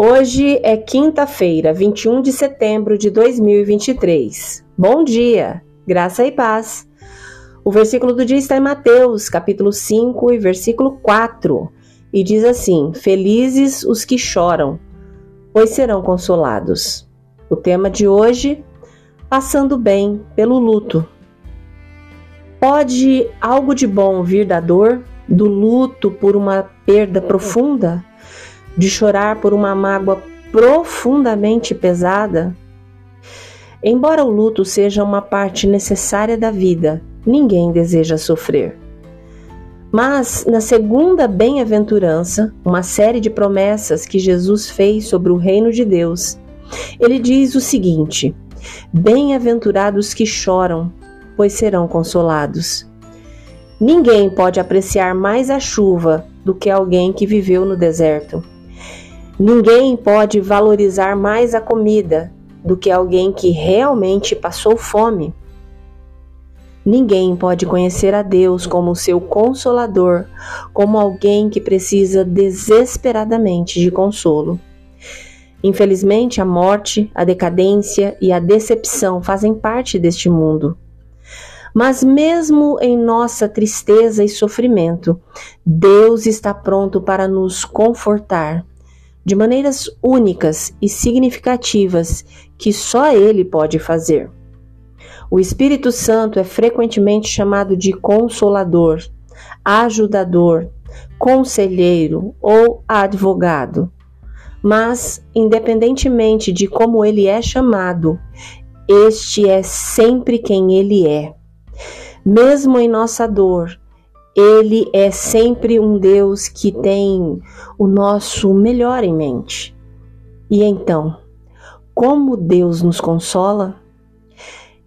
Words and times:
Hoje 0.00 0.60
é 0.62 0.76
quinta-feira, 0.76 1.72
21 1.72 2.22
de 2.22 2.30
setembro 2.30 2.96
de 2.96 3.10
2023. 3.10 4.64
Bom 4.78 5.02
dia, 5.02 5.60
graça 5.84 6.24
e 6.24 6.30
paz. 6.30 6.88
O 7.64 7.72
versículo 7.72 8.12
do 8.12 8.24
dia 8.24 8.36
está 8.36 8.56
em 8.56 8.60
Mateus, 8.60 9.28
capítulo 9.28 9.72
5 9.72 10.32
e 10.32 10.38
versículo 10.38 11.00
4, 11.02 11.68
e 12.12 12.22
diz 12.22 12.44
assim: 12.44 12.92
Felizes 12.94 13.82
os 13.82 14.04
que 14.04 14.16
choram, 14.16 14.78
pois 15.52 15.70
serão 15.70 16.00
consolados. 16.00 17.10
O 17.50 17.56
tema 17.56 17.90
de 17.90 18.06
hoje: 18.06 18.64
Passando 19.28 19.76
bem 19.76 20.24
pelo 20.36 20.60
luto. 20.60 21.04
Pode 22.60 23.28
algo 23.40 23.74
de 23.74 23.88
bom 23.88 24.22
vir 24.22 24.46
da 24.46 24.60
dor, 24.60 25.02
do 25.28 25.46
luto 25.46 26.08
por 26.08 26.36
uma 26.36 26.70
perda 26.86 27.20
profunda? 27.20 28.04
De 28.78 28.88
chorar 28.88 29.40
por 29.40 29.52
uma 29.52 29.74
mágoa 29.74 30.22
profundamente 30.52 31.74
pesada? 31.74 32.56
Embora 33.82 34.24
o 34.24 34.30
luto 34.30 34.64
seja 34.64 35.04
uma 35.04 35.20
parte 35.20 35.66
necessária 35.66 36.38
da 36.38 36.50
vida, 36.50 37.02
ninguém 37.26 37.70
deseja 37.72 38.16
sofrer. 38.16 38.78
Mas 39.90 40.44
na 40.46 40.60
segunda 40.60 41.26
bem-aventurança, 41.26 42.54
uma 42.64 42.82
série 42.82 43.20
de 43.20 43.30
promessas 43.30 44.06
que 44.06 44.18
Jesus 44.18 44.70
fez 44.70 45.08
sobre 45.08 45.32
o 45.32 45.36
reino 45.36 45.72
de 45.72 45.84
Deus, 45.84 46.38
ele 47.00 47.18
diz 47.18 47.54
o 47.54 47.60
seguinte: 47.60 48.34
Bem-aventurados 48.92 50.12
que 50.12 50.26
choram, 50.26 50.92
pois 51.36 51.54
serão 51.54 51.88
consolados. 51.88 52.86
Ninguém 53.80 54.28
pode 54.28 54.58
apreciar 54.58 55.14
mais 55.14 55.50
a 55.50 55.60
chuva 55.60 56.26
do 56.44 56.54
que 56.54 56.68
alguém 56.68 57.12
que 57.12 57.26
viveu 57.26 57.64
no 57.64 57.76
deserto. 57.76 58.42
Ninguém 59.38 59.96
pode 59.96 60.40
valorizar 60.40 61.14
mais 61.14 61.54
a 61.54 61.60
comida 61.60 62.32
do 62.64 62.76
que 62.76 62.90
alguém 62.90 63.32
que 63.32 63.50
realmente 63.50 64.34
passou 64.34 64.76
fome. 64.76 65.32
Ninguém 66.84 67.36
pode 67.36 67.64
conhecer 67.64 68.14
a 68.14 68.22
Deus 68.22 68.66
como 68.66 68.96
seu 68.96 69.20
consolador, 69.20 70.24
como 70.72 70.98
alguém 70.98 71.48
que 71.48 71.60
precisa 71.60 72.24
desesperadamente 72.24 73.78
de 73.78 73.92
consolo. 73.92 74.58
Infelizmente, 75.62 76.40
a 76.40 76.44
morte, 76.44 77.08
a 77.14 77.22
decadência 77.22 78.16
e 78.20 78.32
a 78.32 78.40
decepção 78.40 79.22
fazem 79.22 79.54
parte 79.54 80.00
deste 80.00 80.28
mundo. 80.28 80.76
Mas, 81.72 82.02
mesmo 82.02 82.76
em 82.80 82.96
nossa 82.96 83.48
tristeza 83.48 84.24
e 84.24 84.28
sofrimento, 84.28 85.20
Deus 85.64 86.26
está 86.26 86.52
pronto 86.52 87.00
para 87.00 87.28
nos 87.28 87.64
confortar 87.64 88.66
de 89.28 89.36
maneiras 89.36 89.90
únicas 90.02 90.74
e 90.80 90.88
significativas 90.88 92.24
que 92.56 92.72
só 92.72 93.14
Ele 93.14 93.44
pode 93.44 93.78
fazer. 93.78 94.30
O 95.30 95.38
Espírito 95.38 95.92
Santo 95.92 96.38
é 96.38 96.44
frequentemente 96.44 97.28
chamado 97.28 97.76
de 97.76 97.92
consolador, 97.92 99.02
ajudador, 99.62 100.70
conselheiro 101.18 102.34
ou 102.40 102.82
advogado. 102.88 103.92
Mas, 104.62 105.22
independentemente 105.34 106.50
de 106.50 106.66
como 106.66 107.04
ele 107.04 107.26
é 107.26 107.42
chamado, 107.42 108.18
este 108.88 109.46
é 109.46 109.62
sempre 109.62 110.38
quem 110.38 110.72
ele 110.72 111.06
é. 111.06 111.34
Mesmo 112.24 112.78
em 112.78 112.88
nossa 112.88 113.28
dor, 113.28 113.78
ele 114.40 114.88
é 114.92 115.10
sempre 115.10 115.80
um 115.80 115.98
Deus 115.98 116.46
que 116.46 116.70
tem 116.70 117.42
o 117.76 117.88
nosso 117.88 118.54
melhor 118.54 119.02
em 119.02 119.12
mente. 119.12 119.76
E 120.48 120.62
então, 120.62 121.16
como 121.92 122.36
Deus 122.36 122.80
nos 122.80 123.00
consola? 123.00 123.80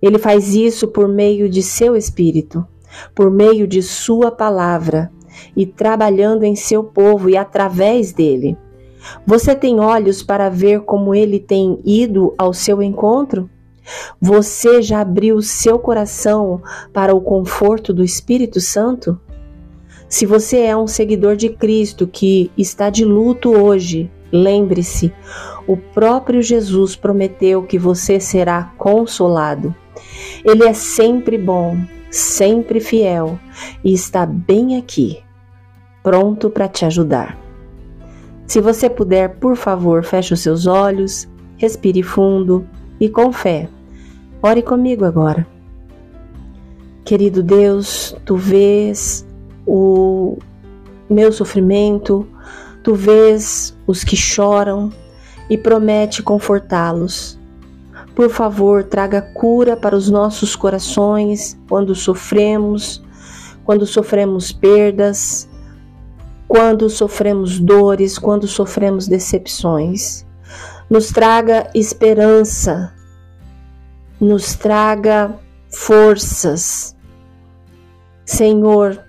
Ele 0.02 0.18
faz 0.18 0.56
isso 0.56 0.88
por 0.88 1.06
meio 1.06 1.50
de 1.50 1.62
seu 1.62 1.98
Espírito, 1.98 2.66
por 3.14 3.30
meio 3.30 3.68
de 3.68 3.82
Sua 3.82 4.32
palavra 4.32 5.12
e 5.54 5.66
trabalhando 5.66 6.44
em 6.44 6.56
seu 6.56 6.82
povo 6.82 7.30
e 7.30 7.36
através 7.36 8.14
dele. 8.14 8.58
Você 9.28 9.54
tem 9.54 9.82
olhos 9.82 10.24
para 10.24 10.48
ver 10.48 10.84
como 10.84 11.14
ele 11.14 11.40
tem 11.40 11.78
ido 11.84 12.34
ao 12.38 12.54
seu 12.54 12.82
encontro? 12.82 13.50
Você 14.22 14.82
já 14.82 15.02
abriu 15.02 15.42
seu 15.42 15.78
coração 15.78 16.62
para 16.94 17.14
o 17.14 17.20
conforto 17.20 17.94
do 17.94 18.02
Espírito 18.02 18.62
Santo? 18.62 19.20
Se 20.12 20.26
você 20.26 20.58
é 20.64 20.76
um 20.76 20.88
seguidor 20.88 21.38
de 21.38 21.48
Cristo 21.48 22.06
que 22.06 22.52
está 22.58 22.90
de 22.90 23.06
luto 23.06 23.50
hoje, 23.50 24.12
lembre-se, 24.30 25.10
o 25.66 25.78
próprio 25.78 26.42
Jesus 26.42 26.98
prometeu 26.98 27.64
que 27.64 27.80
você 27.80 28.20
será 28.20 28.74
consolado. 28.78 29.74
Ele 30.44 30.66
é 30.66 30.74
sempre 30.74 31.38
bom, 31.38 31.78
sempre 32.10 32.82
fiel 32.82 33.40
e 33.86 33.94
está 33.94 34.26
bem 34.26 34.76
aqui, 34.76 35.24
pronto 36.04 36.50
para 36.50 36.68
te 36.68 36.84
ajudar. 36.84 37.40
Se 38.46 38.60
você 38.60 38.90
puder, 38.90 39.38
por 39.38 39.56
favor, 39.56 40.04
feche 40.04 40.34
os 40.34 40.42
seus 40.42 40.68
olhos, 40.68 41.26
respire 41.56 42.04
fundo 42.04 42.68
e 43.00 43.08
com 43.08 43.32
fé. 43.32 43.70
Ore 44.44 44.62
comigo 44.62 45.06
agora. 45.06 45.48
Querido 47.06 47.42
Deus, 47.42 48.14
tu 48.26 48.36
vês 48.36 49.26
o 49.74 50.38
meu 51.10 51.32
sofrimento, 51.32 52.28
tu 52.84 52.94
vês 52.94 53.74
os 53.88 54.04
que 54.04 54.18
choram 54.18 54.92
e 55.50 55.58
promete 55.58 56.22
confortá-los. 56.22 57.40
Por 58.14 58.30
favor, 58.30 58.84
traga 58.84 59.22
cura 59.22 59.78
para 59.78 59.96
os 59.96 60.10
nossos 60.10 60.58
corações 60.58 61.58
quando 61.70 61.96
sofremos, 61.96 63.02
quando 63.64 63.86
sofremos 63.86 64.52
perdas, 64.52 65.48
quando 66.50 66.90
sofremos 66.90 67.58
dores, 67.58 68.18
quando 68.18 68.50
sofremos 68.50 69.08
decepções. 69.08 70.26
Nos 70.90 71.12
traga 71.12 71.70
esperança, 71.74 72.94
nos 74.20 74.54
traga 74.54 75.34
forças. 75.70 76.94
Senhor, 78.26 79.02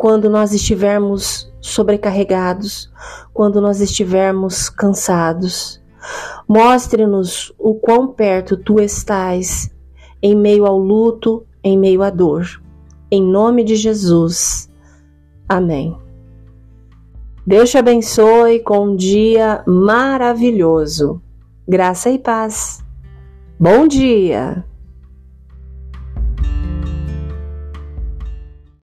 quando 0.00 0.30
nós 0.30 0.54
estivermos 0.54 1.52
sobrecarregados, 1.60 2.90
quando 3.34 3.60
nós 3.60 3.82
estivermos 3.82 4.70
cansados. 4.70 5.78
Mostre-nos 6.48 7.52
o 7.58 7.74
quão 7.74 8.08
perto 8.08 8.56
tu 8.56 8.80
estás, 8.80 9.70
em 10.22 10.34
meio 10.34 10.64
ao 10.64 10.78
luto, 10.78 11.44
em 11.62 11.78
meio 11.78 12.02
à 12.02 12.08
dor. 12.08 12.46
Em 13.10 13.22
nome 13.22 13.62
de 13.62 13.76
Jesus. 13.76 14.70
Amém. 15.46 15.94
Deus 17.46 17.68
te 17.68 17.76
abençoe 17.76 18.60
com 18.60 18.92
um 18.92 18.96
dia 18.96 19.62
maravilhoso. 19.66 21.20
Graça 21.68 22.08
e 22.08 22.18
paz. 22.18 22.82
Bom 23.58 23.86
dia! 23.86 24.69